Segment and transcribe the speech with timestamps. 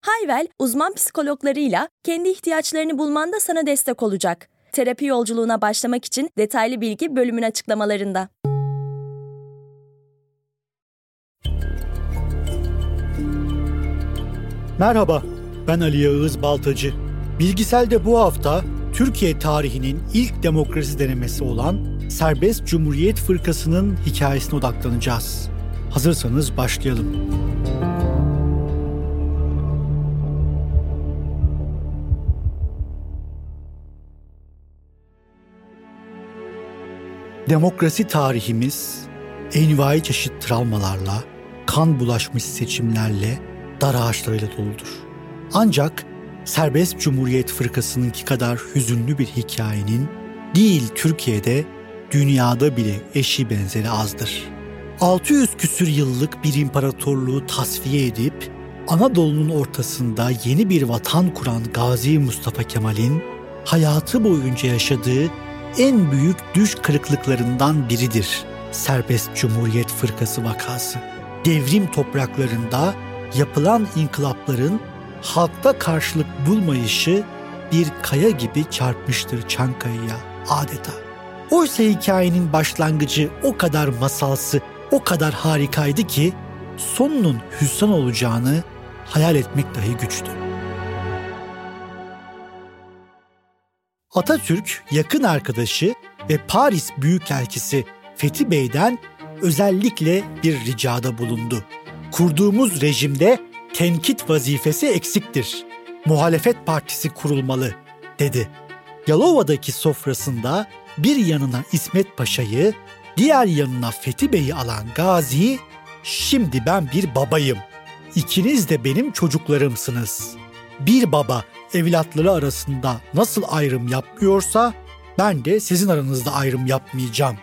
[0.00, 4.48] Hayvel, uzman psikologlarıyla kendi ihtiyaçlarını bulmanda sana destek olacak.
[4.72, 8.28] Terapi yolculuğuna başlamak için detaylı bilgi bölümün açıklamalarında.
[14.78, 15.22] Merhaba,
[15.68, 16.92] ben Ali Yağız Baltacı.
[17.38, 18.62] Bilgisel'de bu hafta
[18.94, 25.48] Türkiye tarihinin ilk demokrasi denemesi olan Serbest Cumhuriyet Fırkası'nın hikayesine odaklanacağız.
[25.90, 27.16] Hazırsanız başlayalım.
[37.48, 38.98] Demokrasi tarihimiz
[39.54, 41.24] envai çeşit travmalarla,
[41.66, 43.38] kan bulaşmış seçimlerle,
[43.80, 44.88] dar ağaçlarıyla doludur.
[45.54, 46.04] Ancak
[46.44, 50.08] Serbest Cumhuriyet Fırkası'nınki kadar hüzünlü bir hikayenin
[50.54, 51.64] değil Türkiye'de,
[52.10, 54.44] dünyada bile eşi benzeri azdır.
[55.00, 58.50] 600 küsür yıllık bir imparatorluğu tasfiye edip
[58.88, 63.22] Anadolu'nun ortasında yeni bir vatan kuran Gazi Mustafa Kemal'in
[63.64, 65.30] hayatı boyunca yaşadığı
[65.78, 70.98] en büyük düş kırıklıklarından biridir Serbest Cumhuriyet Fırkası vakası.
[71.44, 72.94] Devrim topraklarında
[73.34, 74.80] yapılan inkılapların
[75.22, 77.22] halkta karşılık bulmayışı
[77.72, 80.16] bir kaya gibi çarpmıştır Çankaya'ya
[80.48, 80.92] adeta.
[81.50, 86.32] Oysa hikayenin başlangıcı o kadar masalsı, o kadar harikaydı ki
[86.76, 88.62] sonunun hüsran olacağını
[89.06, 90.47] hayal etmek dahi güçtü.
[94.14, 95.94] Atatürk yakın arkadaşı
[96.30, 97.84] ve Paris Büyükelçisi
[98.16, 98.98] Fethi Bey'den
[99.42, 101.64] özellikle bir ricada bulundu.
[102.12, 103.40] Kurduğumuz rejimde
[103.74, 105.64] tenkit vazifesi eksiktir.
[106.06, 107.74] Muhalefet partisi kurulmalı
[108.18, 108.48] dedi.
[109.06, 110.68] Yalova'daki sofrasında
[110.98, 112.74] bir yanına İsmet Paşa'yı,
[113.16, 115.58] diğer yanına Fethi Bey'i alan Gazi,
[116.02, 117.58] şimdi ben bir babayım.
[118.14, 120.36] İkiniz de benim çocuklarımsınız.
[120.80, 124.74] Bir baba evlatları arasında nasıl ayrım yapmıyorsa
[125.18, 127.36] ben de sizin aranızda ayrım yapmayacağım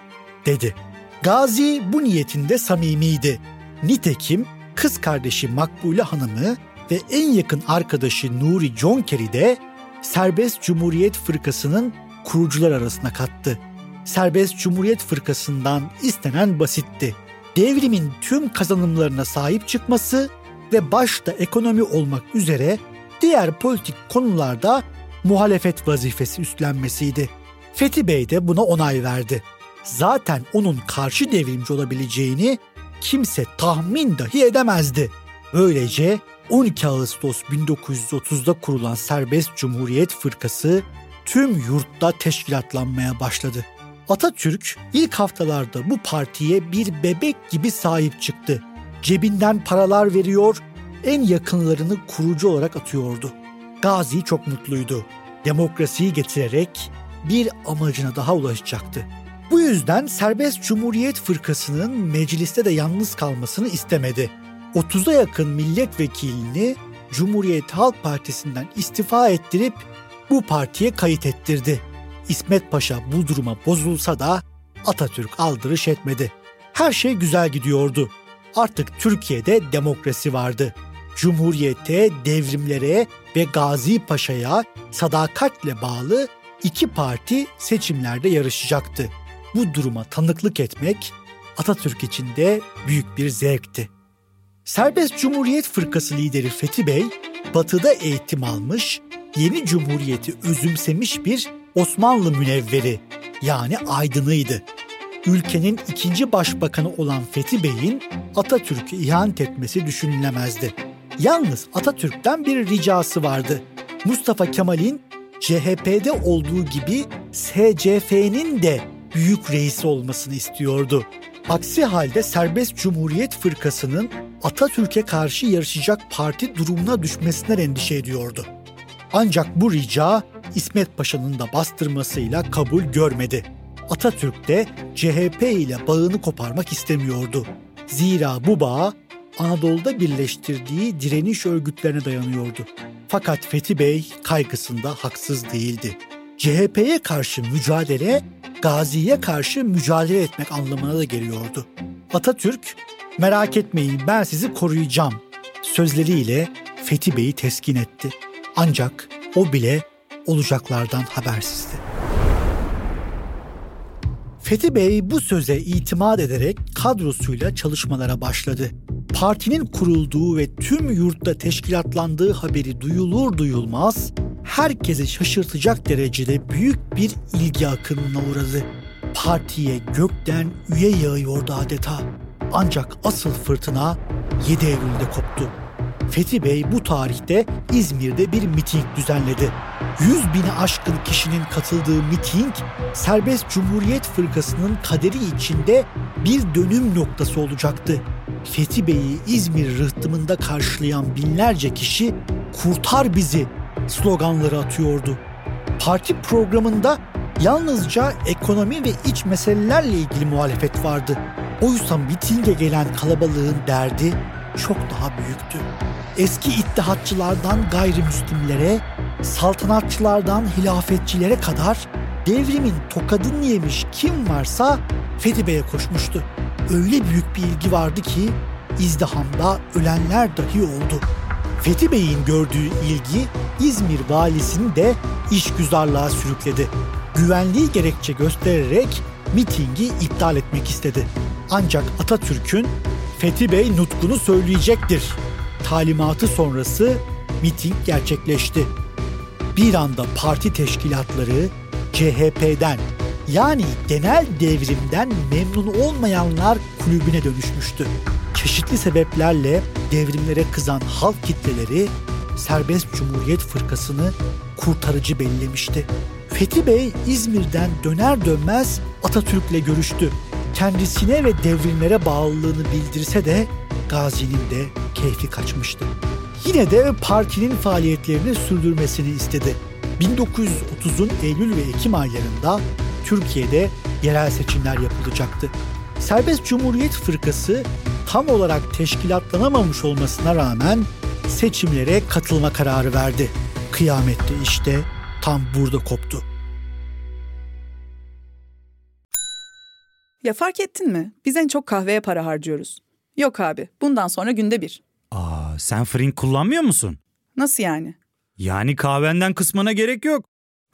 [0.45, 0.75] dedi.
[1.21, 3.39] Gazi bu niyetinde samimiydi.
[3.83, 6.57] Nitekim kız kardeşi Makbule Hanım'ı
[6.91, 9.57] ve en yakın arkadaşı Nuri Jonkeri de
[10.01, 11.93] Serbest Cumhuriyet Fırkası'nın
[12.25, 13.59] kurucular arasına kattı.
[14.05, 17.15] Serbest Cumhuriyet Fırkası'ndan istenen basitti.
[17.55, 20.29] Devrimin tüm kazanımlarına sahip çıkması
[20.73, 22.77] ve başta ekonomi olmak üzere
[23.25, 24.83] diğer politik konularda
[25.23, 27.29] muhalefet vazifesi üstlenmesiydi.
[27.73, 29.43] Fethi Bey de buna onay verdi.
[29.83, 32.59] Zaten onun karşı devrimci olabileceğini
[33.01, 35.11] kimse tahmin dahi edemezdi.
[35.53, 36.19] Böylece
[36.49, 40.83] 12 Ağustos 1930'da kurulan Serbest Cumhuriyet Fırkası
[41.25, 43.65] tüm yurtta teşkilatlanmaya başladı.
[44.09, 48.63] Atatürk ilk haftalarda bu partiye bir bebek gibi sahip çıktı.
[49.01, 50.61] Cebinden paralar veriyor,
[51.05, 53.31] en yakınlarını kurucu olarak atıyordu.
[53.81, 55.05] Gazi çok mutluydu.
[55.45, 56.91] Demokrasiyi getirerek
[57.29, 59.05] bir amacına daha ulaşacaktı.
[59.51, 64.29] Bu yüzden Serbest Cumhuriyet Fırkası'nın mecliste de yalnız kalmasını istemedi.
[64.75, 66.75] 30'a yakın milletvekilini
[67.11, 69.73] Cumhuriyet Halk Partisi'nden istifa ettirip
[70.29, 71.81] bu partiye kayıt ettirdi.
[72.29, 74.41] İsmet Paşa bu duruma bozulsa da
[74.85, 76.31] Atatürk aldırış etmedi.
[76.73, 78.09] Her şey güzel gidiyordu.
[78.55, 80.75] Artık Türkiye'de demokrasi vardı.
[81.15, 86.27] Cumhuriyete, devrimlere ve Gazi Paşa'ya sadakatle bağlı
[86.63, 89.09] iki parti seçimlerde yarışacaktı.
[89.55, 91.13] Bu duruma tanıklık etmek
[91.57, 93.89] Atatürk için de büyük bir zevkti.
[94.65, 97.05] Serbest Cumhuriyet Fırkası lideri Fethi Bey,
[97.53, 99.01] batıda eğitim almış,
[99.35, 102.99] yeni cumhuriyeti özümsemiş bir Osmanlı münevveri
[103.41, 104.63] yani aydınıydı.
[105.25, 108.03] Ülkenin ikinci başbakanı olan Fethi Bey'in
[108.35, 110.73] Atatürk'ü ihanet etmesi düşünülemezdi.
[111.19, 113.61] Yalnız Atatürk'ten bir ricası vardı.
[114.05, 115.01] Mustafa Kemal'in
[115.39, 118.81] CHP'de olduğu gibi SCF'nin de
[119.15, 121.03] büyük reisi olmasını istiyordu.
[121.49, 124.09] Aksi halde Serbest Cumhuriyet Fırkası'nın
[124.43, 128.45] Atatürk'e karşı yarışacak parti durumuna düşmesinden endişe ediyordu.
[129.13, 130.23] Ancak bu rica
[130.55, 133.45] İsmet Paşa'nın da bastırmasıyla kabul görmedi.
[133.89, 134.65] Atatürk de
[134.95, 137.45] CHP ile bağını koparmak istemiyordu.
[137.87, 138.93] Zira bu bağ
[139.39, 142.65] Anadolu'da birleştirdiği direniş örgütlerine dayanıyordu.
[143.07, 145.97] Fakat Fethi Bey kaygısında haksız değildi.
[146.37, 148.23] CHP'ye karşı mücadele,
[148.61, 151.65] Gazi'ye karşı mücadele etmek anlamına da geliyordu.
[152.13, 152.75] Atatürk,
[153.17, 155.13] merak etmeyin ben sizi koruyacağım
[155.61, 156.49] sözleriyle
[156.83, 158.09] Fethi Bey'i teskin etti.
[158.55, 159.81] Ancak o bile
[160.25, 161.75] olacaklardan habersizdi.
[164.41, 168.71] Fethi Bey bu söze itimat ederek kadrosuyla çalışmalara başladı.
[169.13, 174.11] Partinin kurulduğu ve tüm yurtta teşkilatlandığı haberi duyulur duyulmaz
[174.43, 178.65] herkesi şaşırtacak derecede büyük bir ilgi akınına uğradı.
[179.13, 181.99] Partiye gökten üye yağıyordu adeta.
[182.53, 183.97] Ancak asıl fırtına
[184.49, 185.49] 7 Eylül'de koptu.
[186.11, 189.51] Fethi Bey bu tarihte İzmir'de bir miting düzenledi.
[189.99, 192.53] 100 bini aşkın kişinin katıldığı miting,
[192.93, 195.85] Serbest Cumhuriyet Fırkası'nın kaderi içinde
[196.25, 198.01] bir dönüm noktası olacaktı.
[198.45, 202.15] Fethi Bey'i İzmir rıhtımında karşılayan binlerce kişi
[202.61, 203.45] kurtar bizi
[203.87, 205.17] sloganları atıyordu.
[205.79, 206.97] Parti programında
[207.41, 211.17] yalnızca ekonomi ve iç meselelerle ilgili muhalefet vardı.
[211.61, 214.13] Oysa mitinge gelen kalabalığın derdi
[214.67, 215.57] çok daha büyüktü.
[216.17, 218.79] Eski ittihatçılardan gayrimüslimlere,
[219.21, 221.77] saltanatçılardan hilafetçilere kadar
[222.25, 224.79] devrimin tokadını yemiş kim varsa
[225.19, 226.23] Fethi Bey'e koşmuştu.
[226.73, 228.29] Öyle büyük bir ilgi vardı ki
[228.79, 230.99] izdihamda ölenler dahi oldu.
[231.61, 233.25] Fethi Bey'in gördüğü ilgi
[233.59, 234.93] İzmir valisini de
[235.31, 236.67] işgüzarlığa sürükledi.
[237.15, 239.01] Güvenliği gerekçe göstererek
[239.35, 241.07] mitingi iptal etmek istedi.
[241.51, 242.67] Ancak Atatürk'ün
[243.19, 245.03] Fethi Bey nutkunu söyleyecektir.
[245.63, 246.93] Talimatı sonrası
[247.41, 248.65] miting gerçekleşti.
[249.57, 251.49] Bir anda parti teşkilatları
[251.93, 252.79] CHP'den
[253.27, 257.87] yani genel devrimden memnun olmayanlar kulübüne dönüşmüştü.
[258.35, 259.61] Çeşitli sebeplerle
[259.91, 261.87] devrimlere kızan halk kitleleri
[262.37, 264.11] Serbest Cumhuriyet Fırkası'nı
[264.57, 265.85] kurtarıcı bellemişti.
[266.29, 270.11] Fethi Bey İzmir'den döner dönmez Atatürk'le görüştü
[270.55, 273.47] kendisine ve devrimlere bağlılığını bildirse de
[273.89, 275.85] Gazi'nin de keyfi kaçmıştı.
[276.45, 279.55] Yine de partinin faaliyetlerini sürdürmesini istedi.
[280.01, 282.59] 1930'un Eylül ve Ekim aylarında
[283.05, 283.69] Türkiye'de
[284.03, 285.49] yerel seçimler yapılacaktı.
[285.99, 287.63] Serbest Cumhuriyet Fırkası
[288.09, 290.83] tam olarak teşkilatlanamamış olmasına rağmen
[291.27, 293.31] seçimlere katılma kararı verdi.
[293.71, 294.79] Kıyamette işte
[295.21, 296.23] tam burada koptu.
[300.23, 301.13] Ya fark ettin mi?
[301.25, 302.79] Biz en çok kahveye para harcıyoruz.
[303.17, 304.83] Yok abi, bundan sonra günde bir.
[305.11, 306.97] Aa, sen Frink kullanmıyor musun?
[307.37, 307.95] Nasıl yani?
[308.37, 310.25] Yani kahvenden kısmına gerek yok.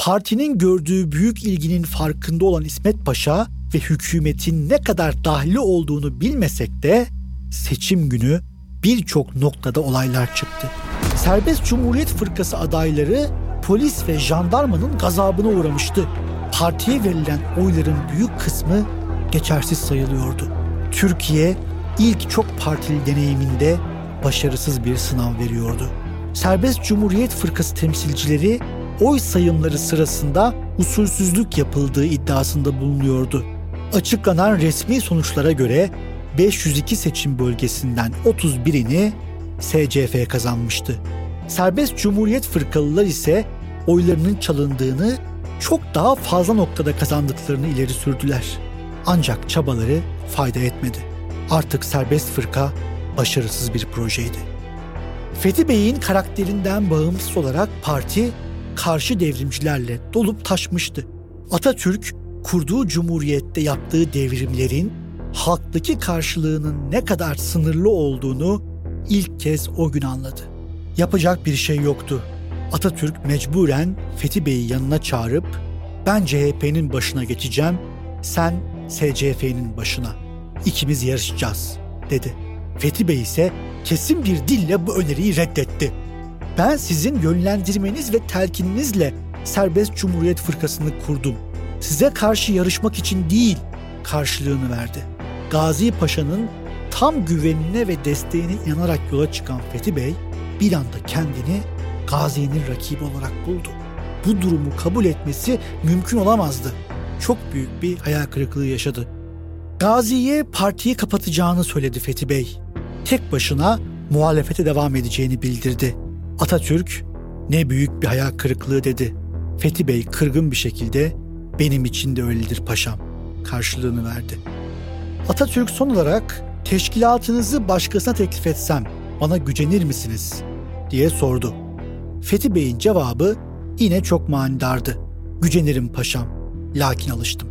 [0.00, 6.82] Partinin gördüğü büyük ilginin farkında olan İsmet Paşa ve hükümetin ne kadar dahli olduğunu bilmesek
[6.82, 7.06] de
[7.50, 8.40] seçim günü
[8.84, 10.70] birçok noktada olaylar çıktı.
[11.16, 13.26] Serbest Cumhuriyet Fırkası adayları
[13.66, 16.06] polis ve jandarmanın gazabına uğramıştı.
[16.52, 18.86] Partiye verilen oyların büyük kısmı
[19.32, 20.48] geçersiz sayılıyordu.
[20.92, 21.56] Türkiye
[21.98, 23.76] ilk çok partili deneyiminde
[24.24, 25.90] başarısız bir sınav veriyordu.
[26.34, 28.60] Serbest Cumhuriyet Fırkası temsilcileri
[29.00, 33.44] oy sayımları sırasında usulsüzlük yapıldığı iddiasında bulunuyordu.
[33.92, 35.90] Açıklanan resmi sonuçlara göre
[36.38, 39.12] 502 seçim bölgesinden 31'ini
[39.60, 40.98] SCF kazanmıştı.
[41.48, 43.44] Serbest Cumhuriyet Fırkalılar ise
[43.86, 45.18] oylarının çalındığını
[45.60, 48.44] çok daha fazla noktada kazandıklarını ileri sürdüler.
[49.06, 49.98] Ancak çabaları
[50.36, 50.98] fayda etmedi.
[51.50, 52.72] Artık serbest fırka
[53.16, 54.38] başarısız bir projeydi.
[55.40, 58.30] Fethi Bey'in karakterinden bağımsız olarak parti
[58.76, 61.06] karşı devrimcilerle dolup taşmıştı.
[61.50, 64.92] Atatürk kurduğu cumhuriyette yaptığı devrimlerin
[65.34, 68.62] halktaki karşılığının ne kadar sınırlı olduğunu
[69.08, 70.40] ilk kez o gün anladı.
[70.96, 72.22] Yapacak bir şey yoktu.
[72.72, 75.46] Atatürk mecburen Fethi Bey'i yanına çağırıp
[76.06, 77.78] ben CHP'nin başına geçeceğim,
[78.22, 78.54] sen
[78.88, 80.16] SCF'nin başına.
[80.64, 81.76] İkimiz yarışacağız
[82.10, 82.34] dedi.
[82.78, 83.52] Fethi Bey ise
[83.84, 85.92] kesin bir dille bu öneriyi reddetti.
[86.58, 89.14] Ben sizin yönlendirmeniz ve telkininizle
[89.44, 91.34] Serbest Cumhuriyet Fırkası'nı kurdum.
[91.80, 93.56] Size karşı yarışmak için değil,
[94.04, 94.98] karşılığını verdi.
[95.50, 96.48] Gazi Paşa'nın
[96.90, 100.14] tam güvenine ve desteğine inanarak yola çıkan Fethi Bey
[100.60, 101.60] bir anda kendini
[102.10, 103.68] Gazi'nin rakibi olarak buldu.
[104.26, 106.72] Bu durumu kabul etmesi mümkün olamazdı.
[107.20, 109.08] Çok büyük bir hayal kırıklığı yaşadı.
[109.80, 112.58] Gazi'ye partiyi kapatacağını söyledi Fethi Bey.
[113.04, 113.78] Tek başına
[114.10, 115.96] muhalefete devam edeceğini bildirdi.
[116.40, 117.04] Atatürk
[117.50, 119.14] ne büyük bir hayal kırıklığı dedi.
[119.58, 121.12] Fethi Bey kırgın bir şekilde
[121.58, 122.98] benim için de öyledir paşam
[123.44, 124.38] karşılığını verdi.
[125.28, 128.84] Atatürk son olarak teşkilatınızı başkasına teklif etsem
[129.20, 130.42] bana gücenir misiniz
[130.90, 131.54] diye sordu.
[132.22, 133.36] Fethi Bey'in cevabı
[133.78, 134.98] yine çok manidardı.
[135.42, 136.26] Gücenirim paşam,
[136.74, 137.48] lakin alıştım.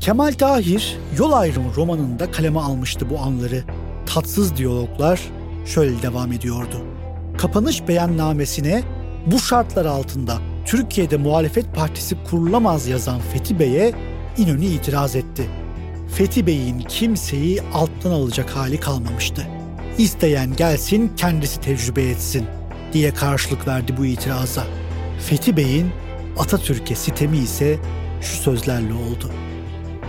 [0.00, 3.64] Kemal Tahir Yol Ayrımı romanında kaleme almıştı bu anları.
[4.06, 5.20] Tatsız diyaloglar
[5.66, 6.95] şöyle devam ediyordu.
[7.38, 8.82] Kapanış beyannamesine
[9.26, 13.92] bu şartlar altında Türkiye'de muhalefet partisi kurulamaz yazan Fethi Bey'e
[14.36, 15.46] İnönü itiraz etti.
[16.14, 19.46] Fethi Bey'in kimseyi alttan alacak hali kalmamıştı.
[19.98, 22.46] İsteyen gelsin kendisi tecrübe etsin
[22.92, 24.64] diye karşılık verdi bu itiraza.
[25.20, 25.90] Fethi Bey'in
[26.38, 27.78] Atatürk'e sitemi ise
[28.20, 29.30] şu sözlerle oldu.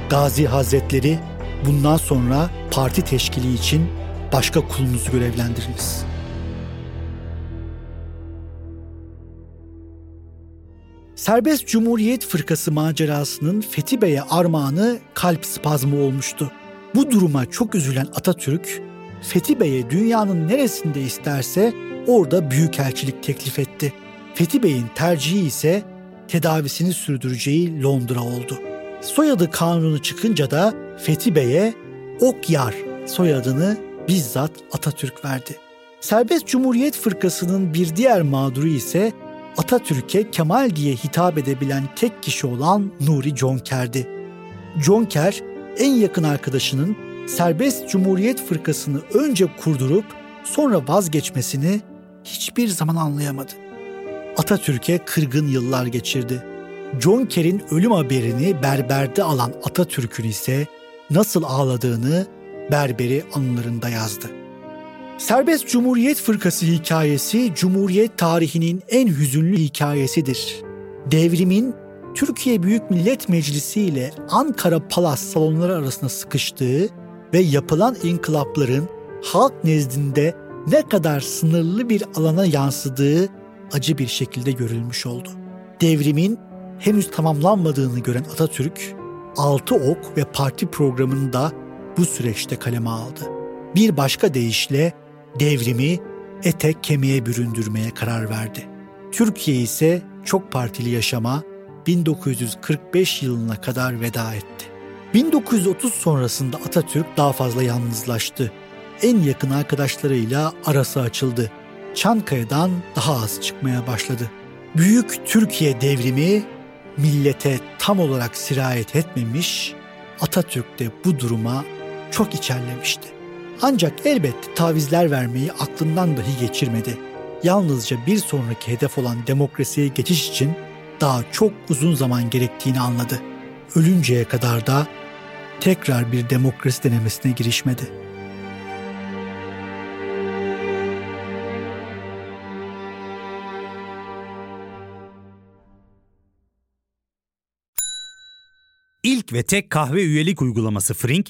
[0.10, 1.20] Gazi Hazretleri
[1.66, 3.90] bundan sonra parti teşkili için
[4.34, 6.06] başka kulunuzu görevlendiriniz.
[11.18, 16.52] Serbest Cumhuriyet Fırkası macerasının Fethi Bey'e armağanı kalp spazmı olmuştu.
[16.96, 18.82] Bu duruma çok üzülen Atatürk,
[19.22, 21.74] Fethi Bey'e dünyanın neresinde isterse
[22.08, 23.94] orada büyükelçilik teklif etti.
[24.36, 25.84] Fethi Bey'in tercihi ise
[26.28, 28.60] tedavisini sürdüreceği Londra oldu.
[29.02, 31.74] Soyadı kanunu çıkınca da Fethi Bey'e
[32.22, 35.56] Okyar soyadını bizzat Atatürk verdi.
[36.02, 39.14] Serbest Cumhuriyet Fırkası'nın bir diğer mağduru ise
[39.58, 44.08] Atatürk'e Kemal diye hitap edebilen tek kişi olan Nuri Conker'di.
[44.86, 45.42] Conker,
[45.78, 46.98] en yakın arkadaşının
[47.28, 50.06] Serbest Cumhuriyet Fırkası'nı önce kurdurup
[50.44, 51.82] sonra vazgeçmesini
[52.24, 53.52] hiçbir zaman anlayamadı.
[54.38, 56.44] Atatürk'e kırgın yıllar geçirdi.
[57.00, 60.68] Conker'in ölüm haberini berberde alan Atatürk'ün ise
[61.10, 62.28] nasıl ağladığını
[62.72, 64.37] berberi anılarında yazdı.
[65.18, 70.62] Serbest Cumhuriyet Fırkası hikayesi Cumhuriyet tarihinin en hüzünlü hikayesidir.
[71.12, 71.76] Devrimin
[72.16, 76.88] Türkiye Büyük Millet Meclisi ile Ankara Palas salonları arasında sıkıştığı
[77.34, 78.90] ve yapılan inkılapların
[79.24, 80.36] halk nezdinde
[80.68, 83.30] ne kadar sınırlı bir alana yansıdığı
[83.74, 85.30] acı bir şekilde görülmüş oldu.
[85.82, 86.40] Devrimin
[86.80, 88.96] henüz tamamlanmadığını gören Atatürk,
[89.38, 91.52] Altı Ok ve parti programını da
[91.98, 93.22] bu süreçte kaleme aldı.
[93.76, 94.94] Bir başka deyişle
[95.40, 96.00] devrimi
[96.44, 98.66] etek kemiğe büründürmeye karar verdi.
[99.12, 101.44] Türkiye ise çok partili yaşama
[101.88, 104.66] 1945 yılına kadar veda etti.
[105.14, 108.52] 1930 sonrasında Atatürk daha fazla yalnızlaştı.
[109.02, 111.52] En yakın arkadaşlarıyla arası açıldı.
[111.96, 114.32] Çankaya'dan daha az çıkmaya başladı.
[114.76, 116.44] Büyük Türkiye devrimi
[116.98, 119.74] millete tam olarak sirayet etmemiş,
[120.22, 121.66] Atatürk de bu duruma
[122.12, 123.17] çok içerlemişti.
[123.62, 126.98] Ancak elbette tavizler vermeyi aklından dahi geçirmedi.
[127.44, 130.52] Yalnızca bir sonraki hedef olan demokrasiye geçiş için
[131.02, 133.22] daha çok uzun zaman gerektiğini anladı.
[133.76, 134.88] Ölünceye kadar da
[135.60, 137.92] tekrar bir demokrasi denemesine girişmedi.
[149.04, 151.30] İlk ve tek kahve üyelik uygulaması Frink,